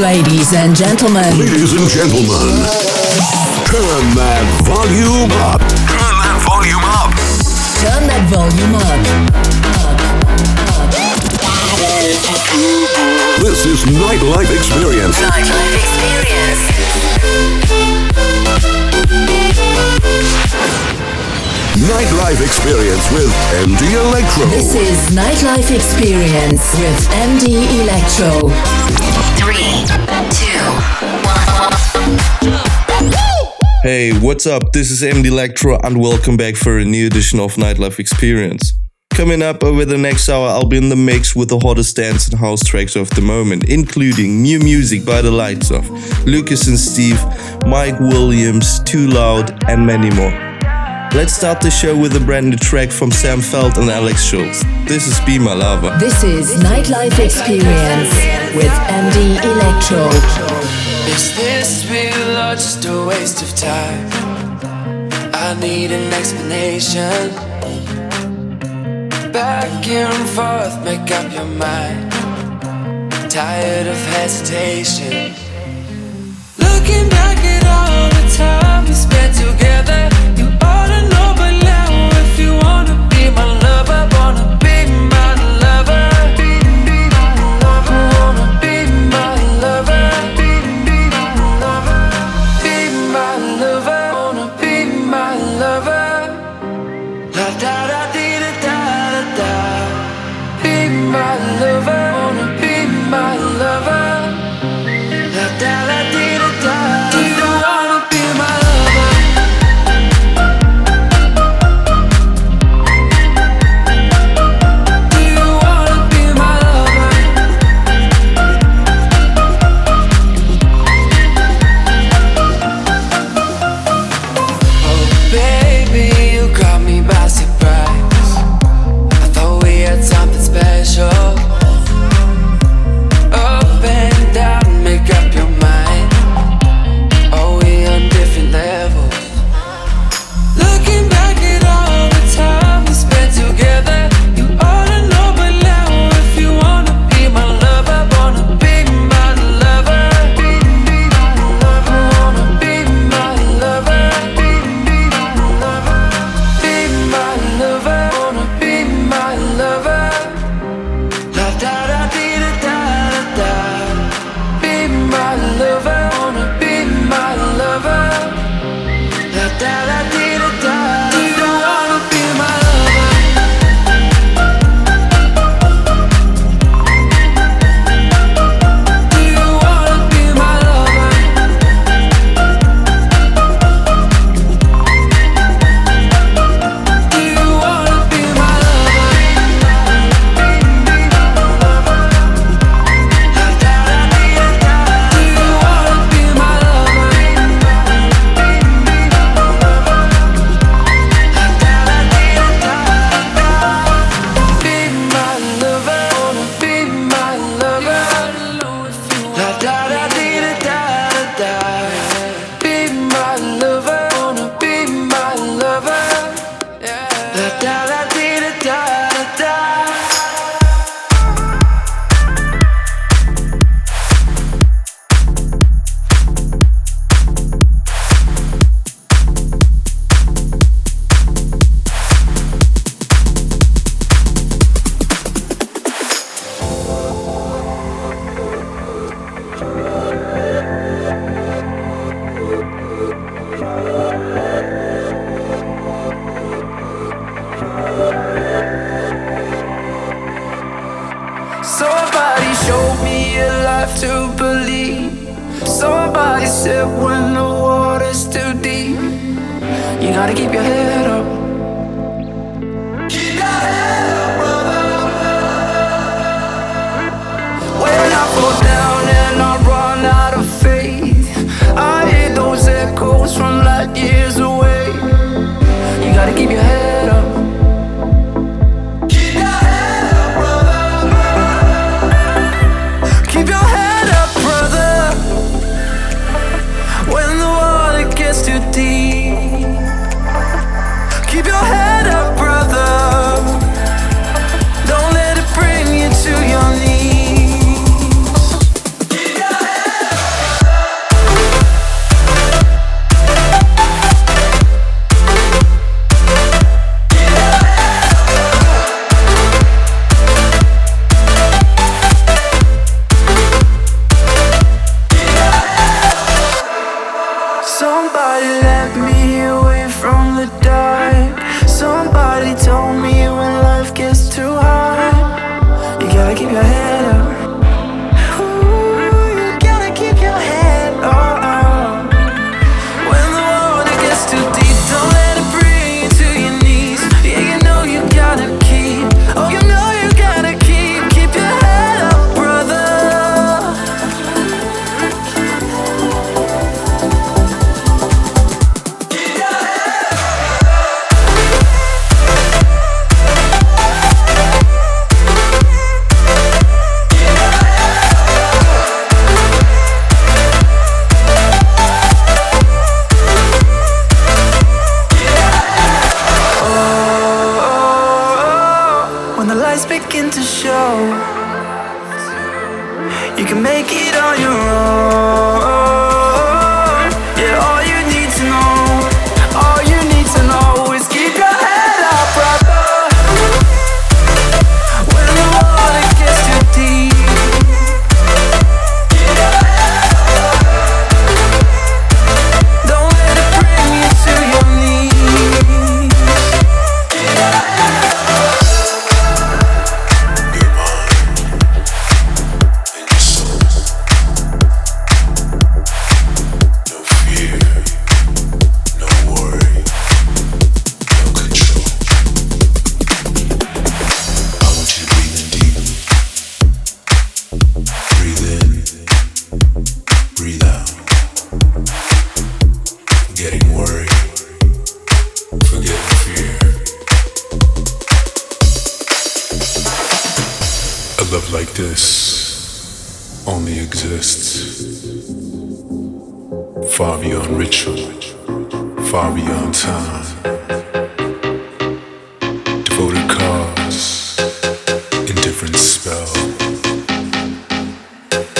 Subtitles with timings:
[0.00, 1.36] Ladies and gentlemen.
[1.38, 2.64] Ladies and gentlemen.
[3.68, 5.60] Turn that volume up.
[5.60, 7.12] Turn that volume up.
[7.84, 8.96] Turn that volume up.
[13.44, 15.20] This is Nightlife Experience.
[15.20, 16.64] Nightlife Experience.
[21.76, 23.28] Nightlife Experience with
[23.68, 24.46] MD Electro.
[24.46, 28.48] This is Nightlife Experience with MD Electro.
[29.40, 29.86] Three,
[30.36, 30.60] two,
[31.24, 31.72] one.
[33.82, 34.72] Hey, what's up?
[34.74, 38.74] This is MD Electro and welcome back for a new edition of Nightlife Experience.
[39.14, 42.28] Coming up over the next hour, I'll be in the mix with the hottest dance
[42.28, 45.88] and house tracks of the moment, including new music by the likes of
[46.26, 47.18] Lucas and Steve,
[47.64, 50.49] Mike Williams, Too Loud, and many more.
[51.12, 54.62] Let's start the show with a brand new track from Sam Feldt and Alex Schulz.
[54.86, 55.90] This is Be My Lover.
[55.98, 58.14] This is Nightlife Experience
[58.54, 60.06] with MD Electro.
[61.10, 64.08] Is this real or just a waste of time?
[65.34, 67.34] I need an explanation.
[69.32, 72.12] Back and forth, make up your mind.
[73.28, 75.34] Tired of hesitation.
[76.56, 80.08] Looking back at all the time we spent together,
[82.40, 84.59] you wanna be my lover, wanna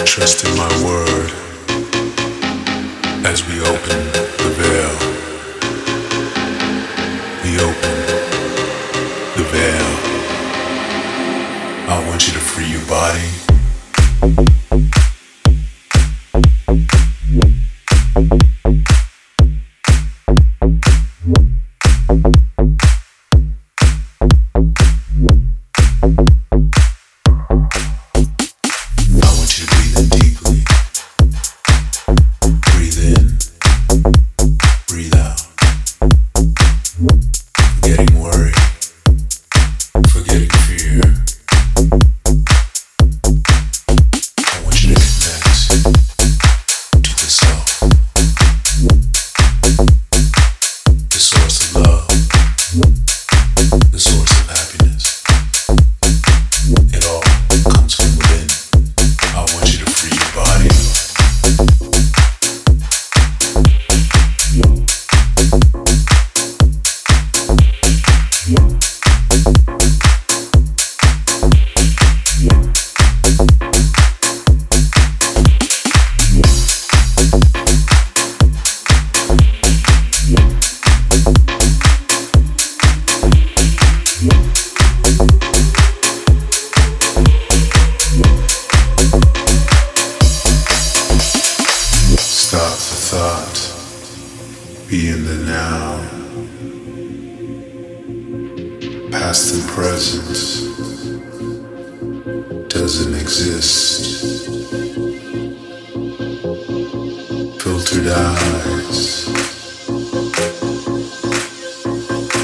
[0.05, 1.31] Trust in my word
[3.26, 4.30] as we open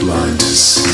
[0.06, 0.85] Blind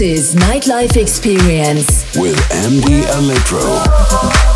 [0.00, 4.49] This is Nightlife Experience with MD Electro.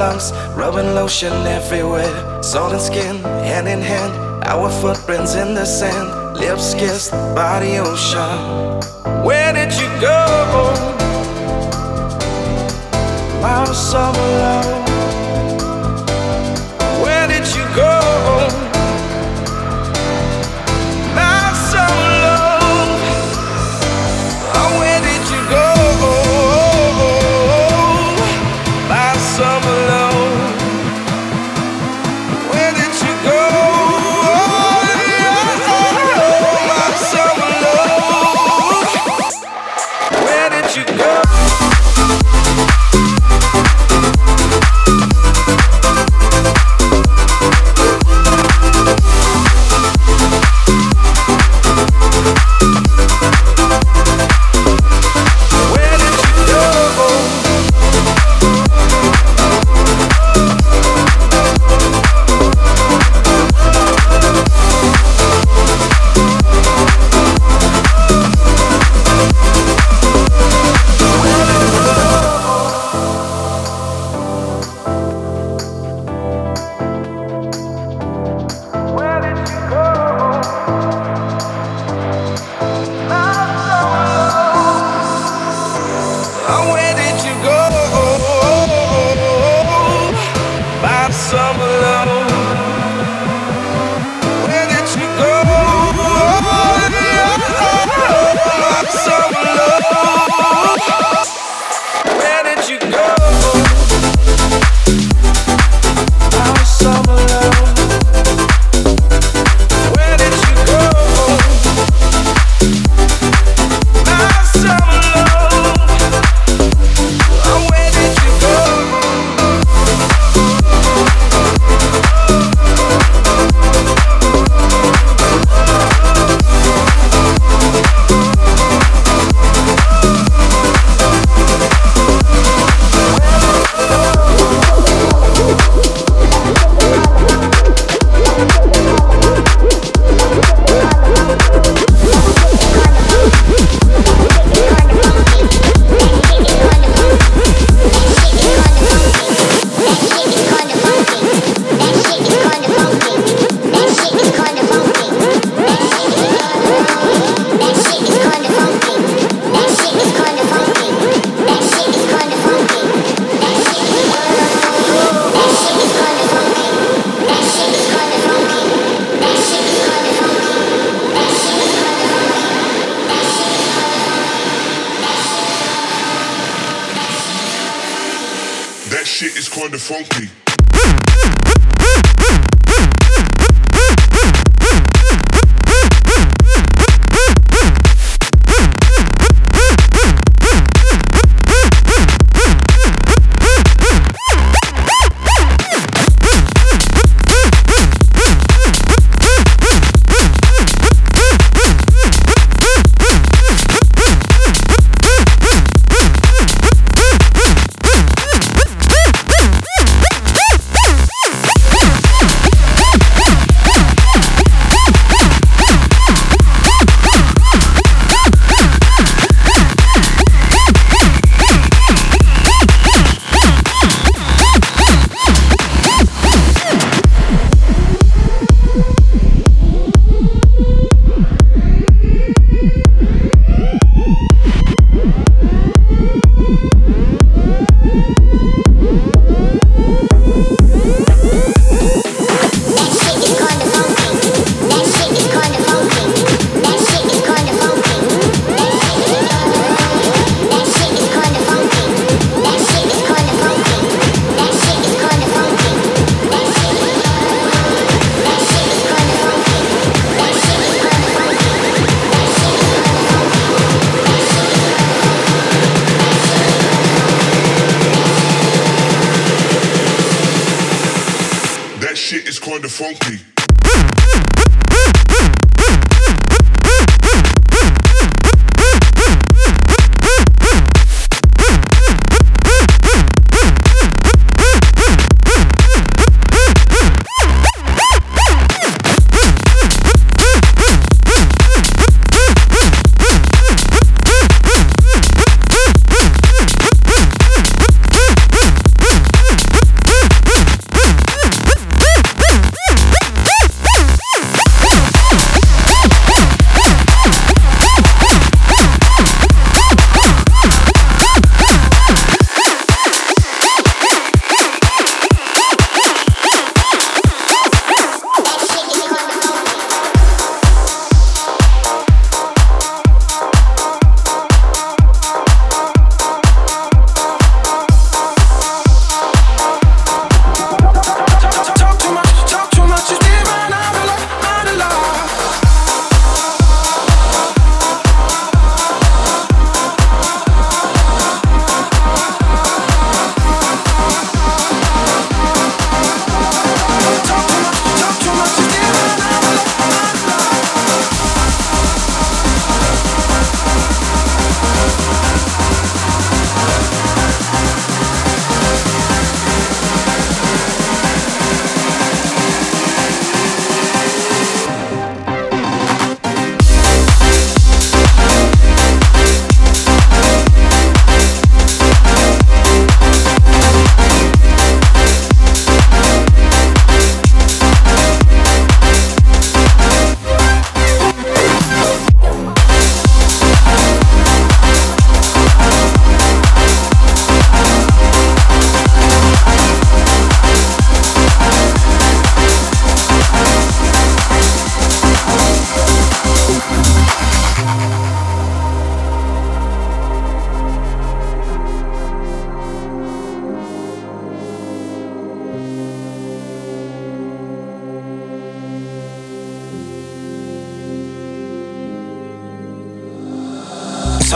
[0.00, 2.42] lungs, rubbing lotion everywhere.
[2.42, 4.12] Salt and skin, hand in hand,
[4.44, 9.24] our footprints in the sand, lips kissed by the ocean.
[9.26, 10.24] Where did you go?
[13.42, 14.79] My summer love.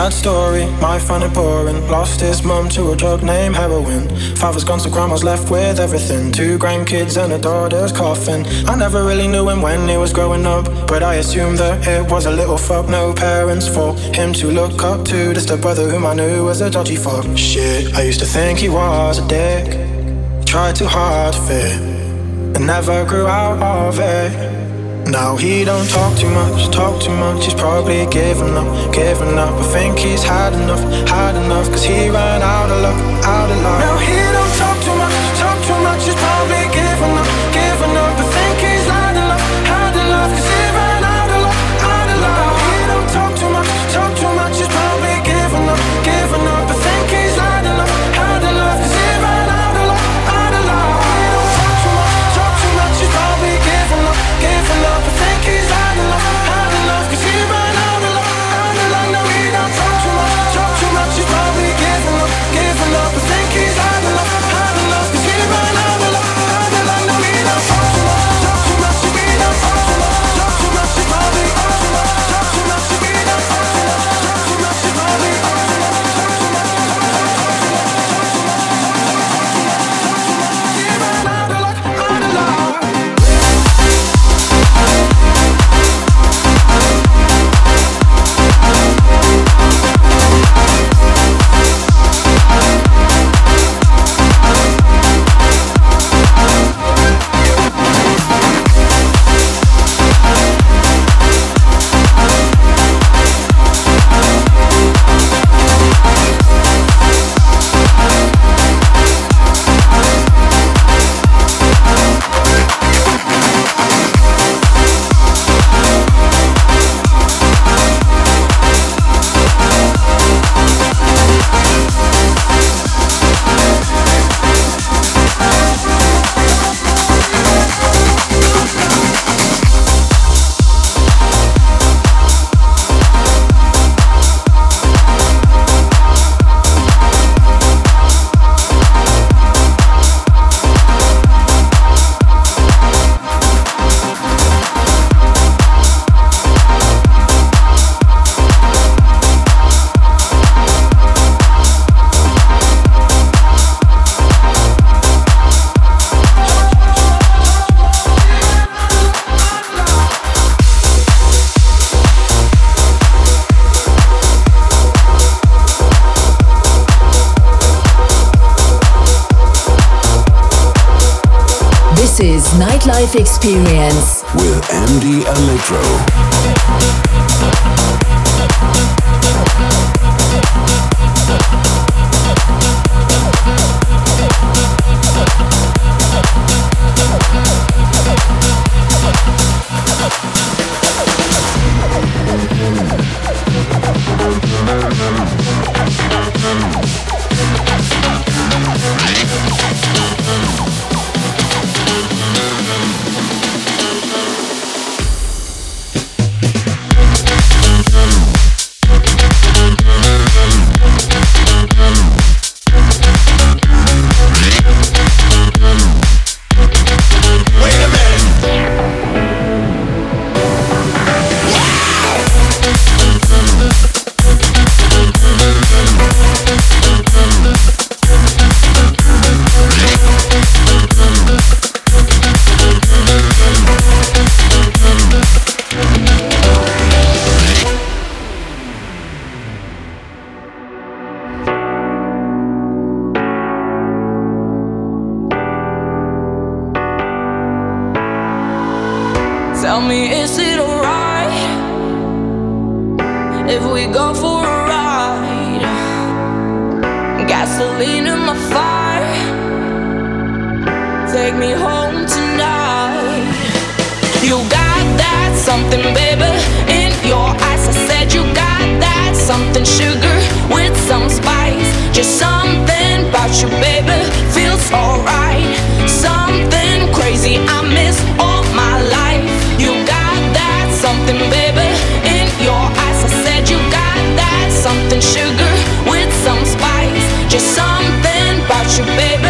[0.05, 1.88] Sad story, my funny pouring.
[1.88, 4.07] Lost his mum to a drug named heroin.
[4.37, 6.31] Father's gone, so grandma's left with everything.
[6.31, 8.45] Two grandkids and a daughter's coffin.
[8.69, 12.11] I never really knew him when he was growing up, but I assumed that it
[12.11, 12.87] was a little fuck.
[12.87, 15.33] No parents for him to look up to.
[15.33, 17.25] Just a brother whom I knew was a dodgy fuck.
[17.35, 19.67] Shit, I used to think he was a dick.
[20.45, 21.81] Tried too hard to fit,
[22.57, 24.54] and never grew out of it.
[25.07, 27.45] Now he don't talk too much, talk too much.
[27.45, 29.55] He's probably giving up, giving up.
[29.55, 31.69] I think he's had enough, had enough.
[31.69, 34.13] Cause he ran out of luck, out of luck.
[173.05, 176.23] Nightlife experience with MD Electro.
[249.74, 251.34] Tell me, is it alright
[253.50, 255.64] if we go for a ride?
[257.26, 259.18] Gasoline in my fire,
[261.10, 263.26] take me home tonight.
[264.22, 266.30] You got that something, baby,
[266.70, 267.66] in your eyes.
[267.66, 270.16] I said you got that something, sugar
[270.54, 271.66] with some spice.
[271.92, 273.98] Just something about you, baby,
[274.30, 275.50] feels alright.
[275.90, 278.34] Something crazy, I miss all
[287.35, 289.23] just something about you, baby.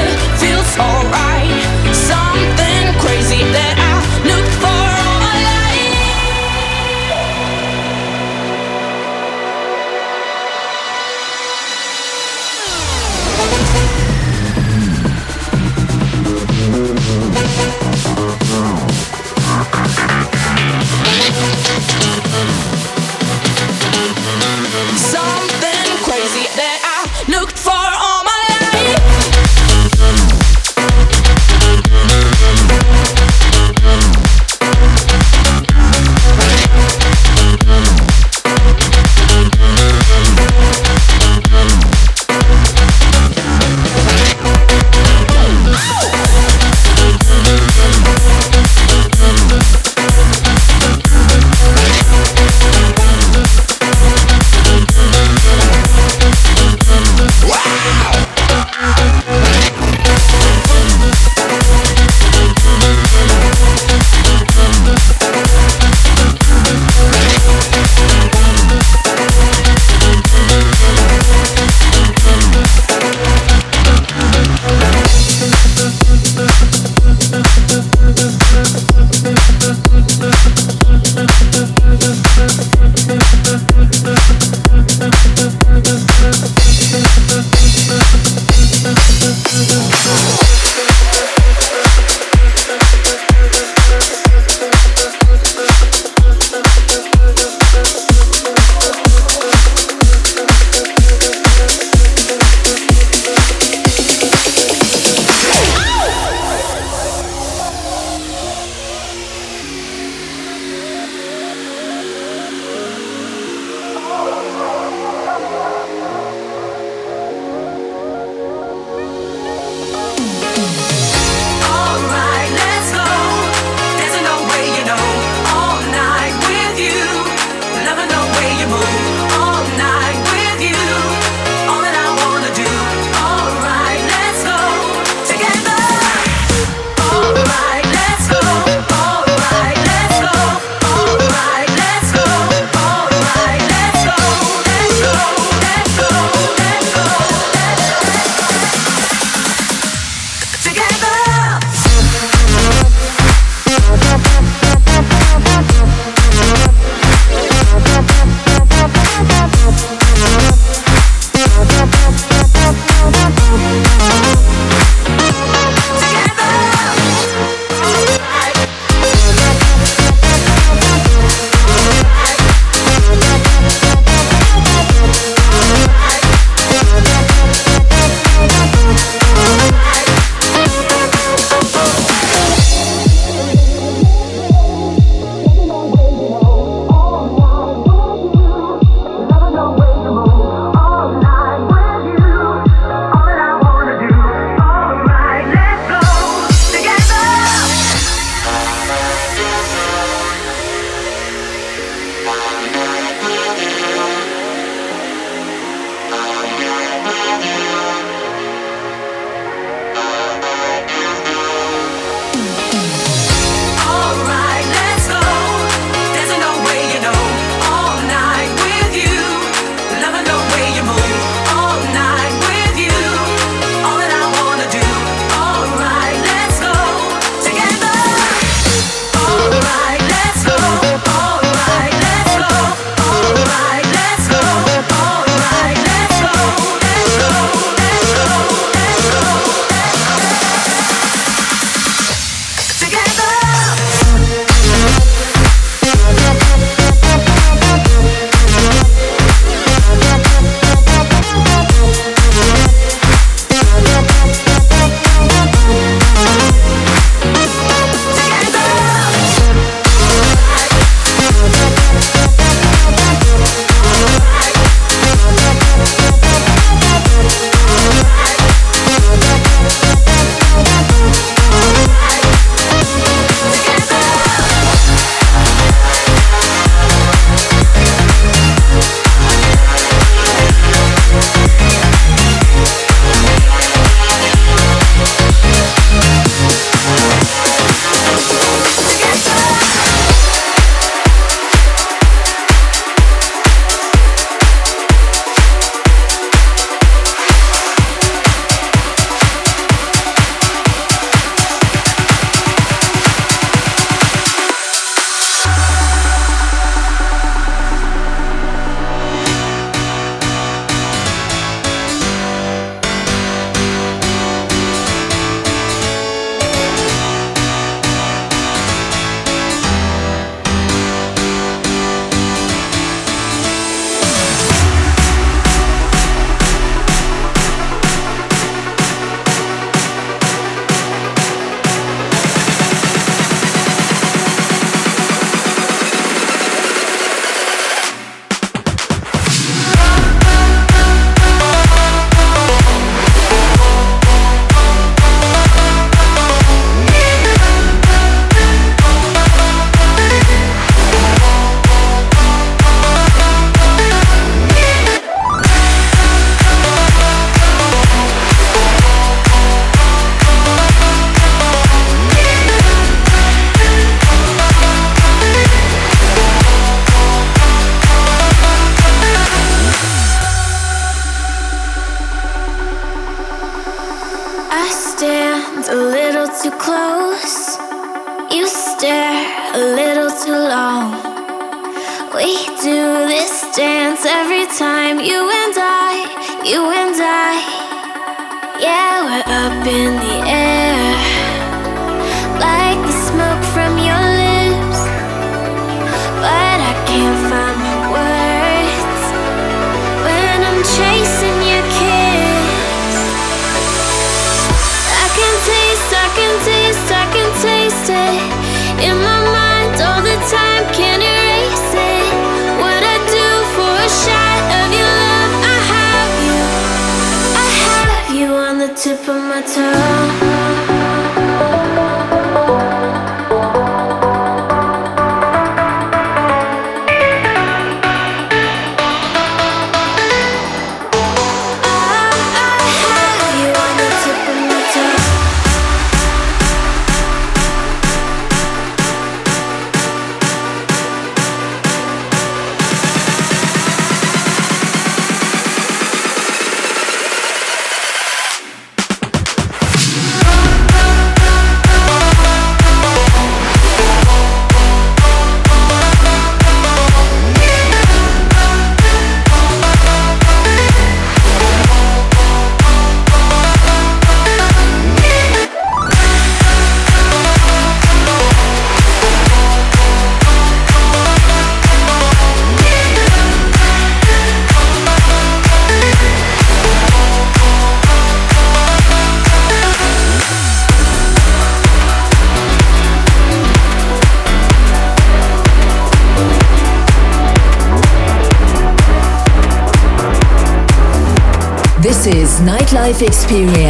[493.34, 493.63] Nightlife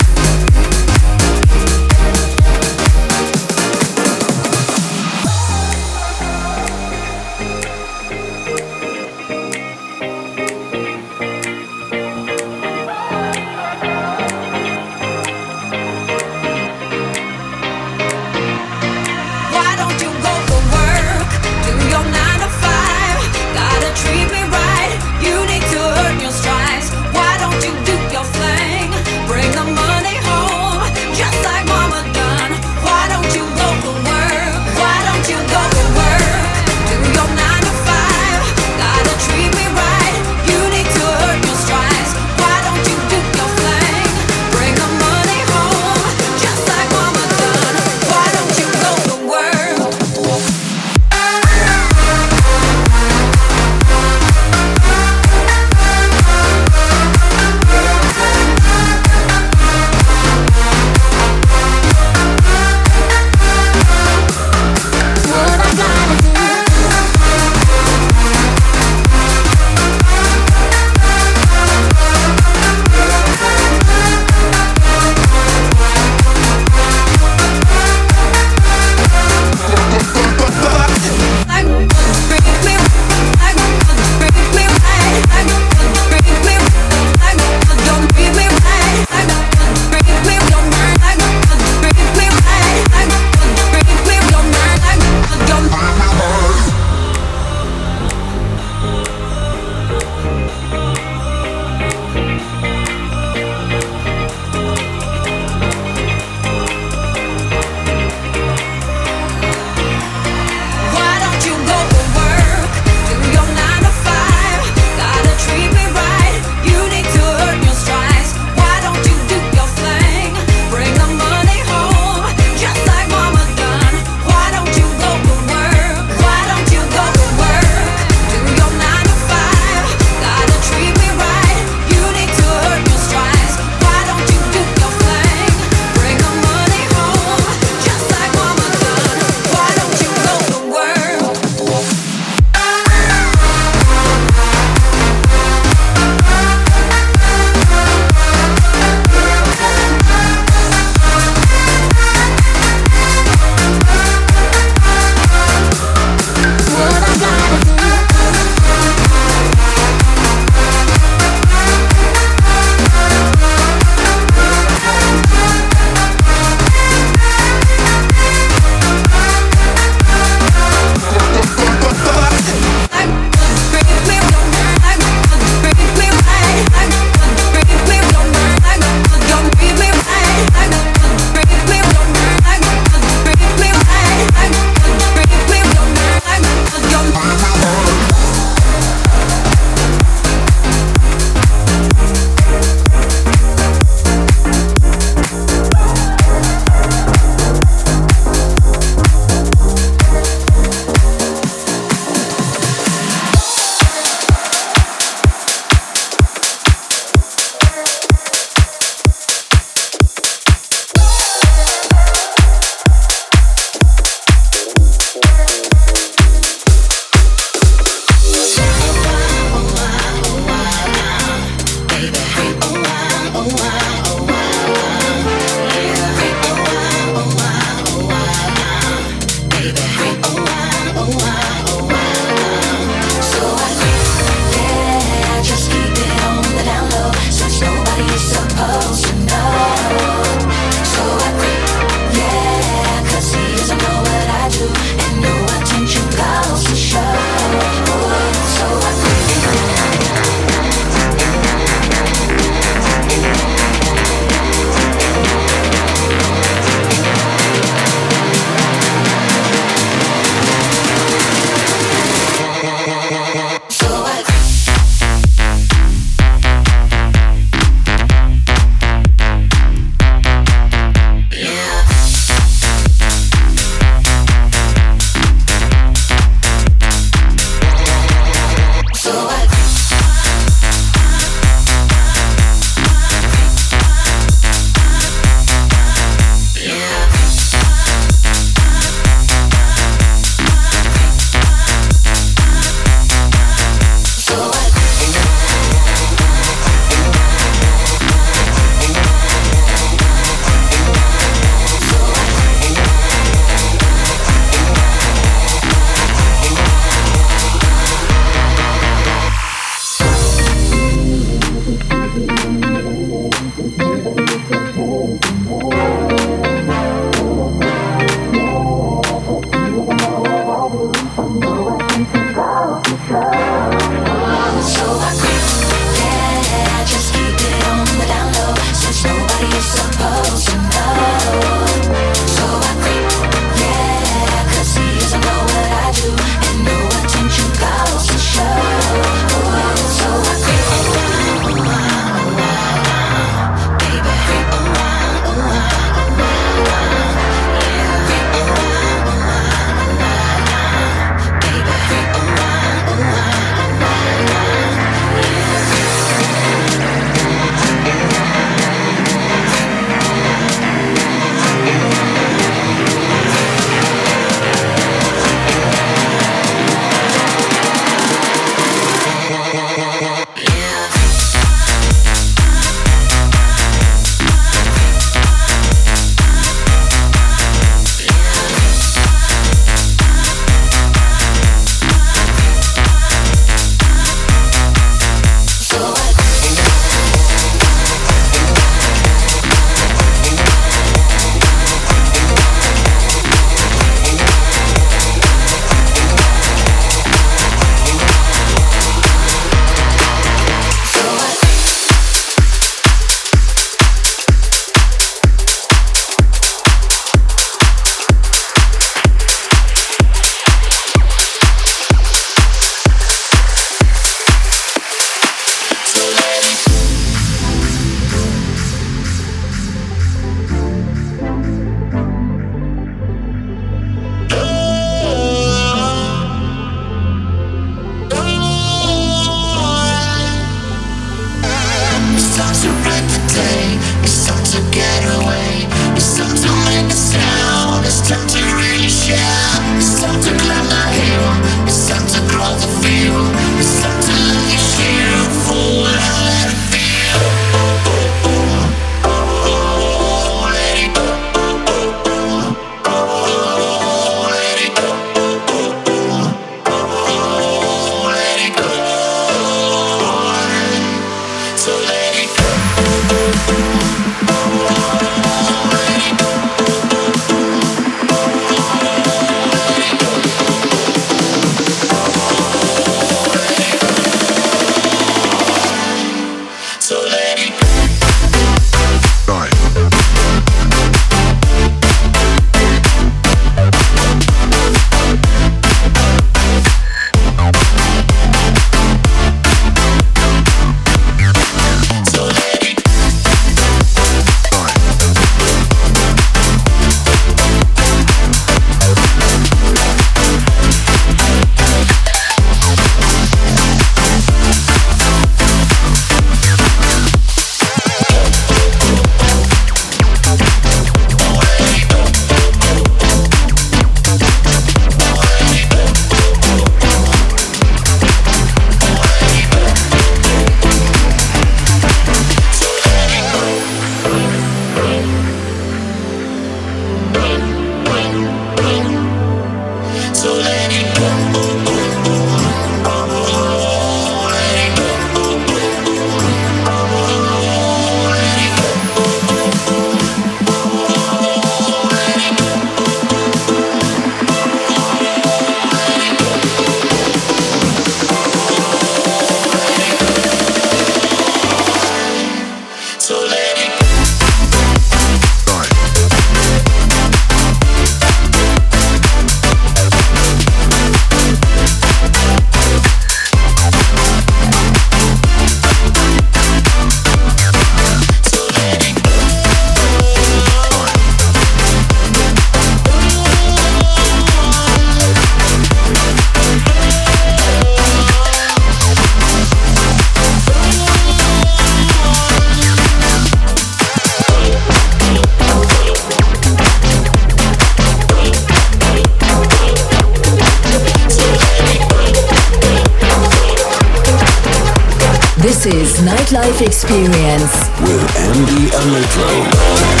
[595.63, 600.00] Nightlife Experience with MD Electro.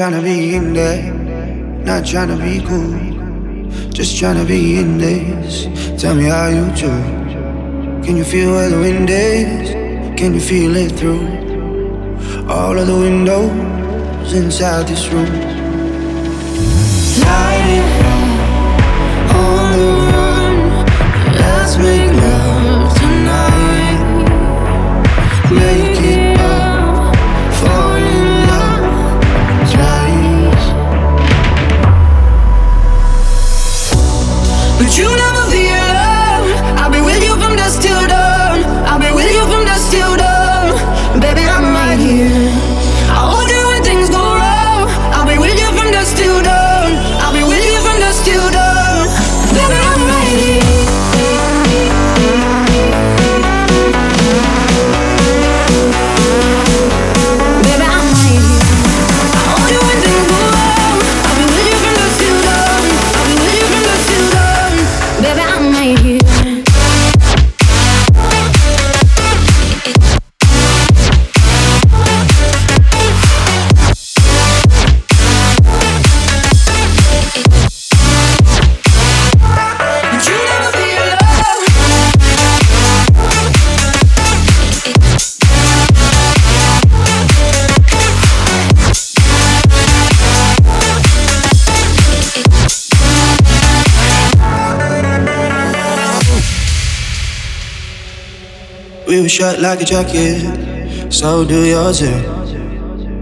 [0.00, 1.12] trying to be in there,
[1.84, 3.90] not trying to be cool.
[3.90, 5.66] Just trying to be in this.
[6.00, 6.88] Tell me how you do.
[8.02, 9.68] Can you feel where the wind is?
[10.18, 11.20] Can you feel it through
[12.48, 15.28] all of the windows inside this room?
[99.10, 102.14] We were shut like a jacket, so do yours too.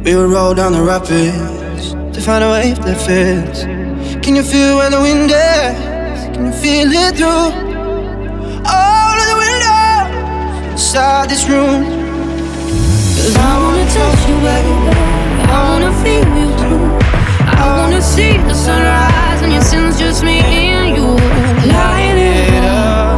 [0.05, 3.63] We would roll down the rapids to find a wave that fits.
[4.23, 6.37] Can you feel where the wind is?
[6.37, 7.49] Can you feel it through
[8.69, 11.81] all of the windows inside this room?
[13.17, 14.75] Cause I wanna touch you baby.
[15.49, 16.85] I wanna feel you too.
[17.49, 21.17] I wanna see the sunrise and your sins just me and you.
[21.73, 23.18] Light it up.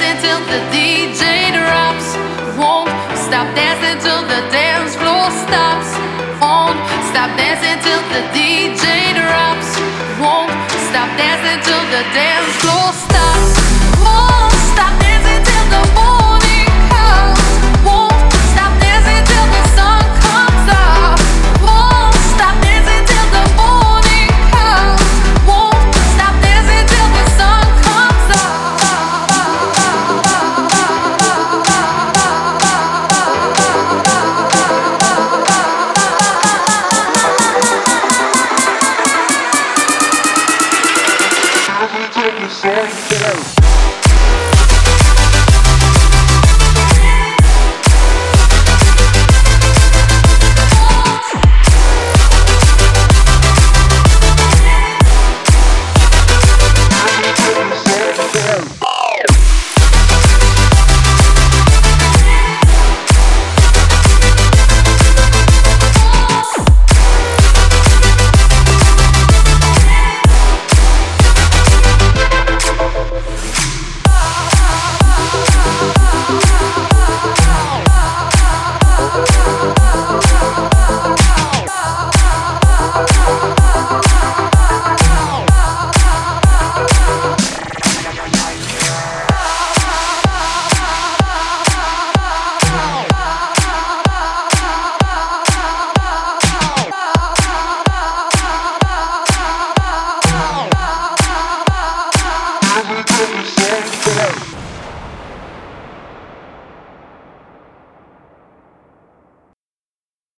[0.00, 2.16] dancing till the DJ drops.
[2.56, 5.90] Won't stop dancing till the dance floor stops.
[6.40, 6.78] Won't
[7.10, 9.68] stop dancing till the DJ drops.
[10.20, 10.52] Won't
[10.88, 13.52] stop dancing till the dance floor stops.
[14.00, 14.49] Won't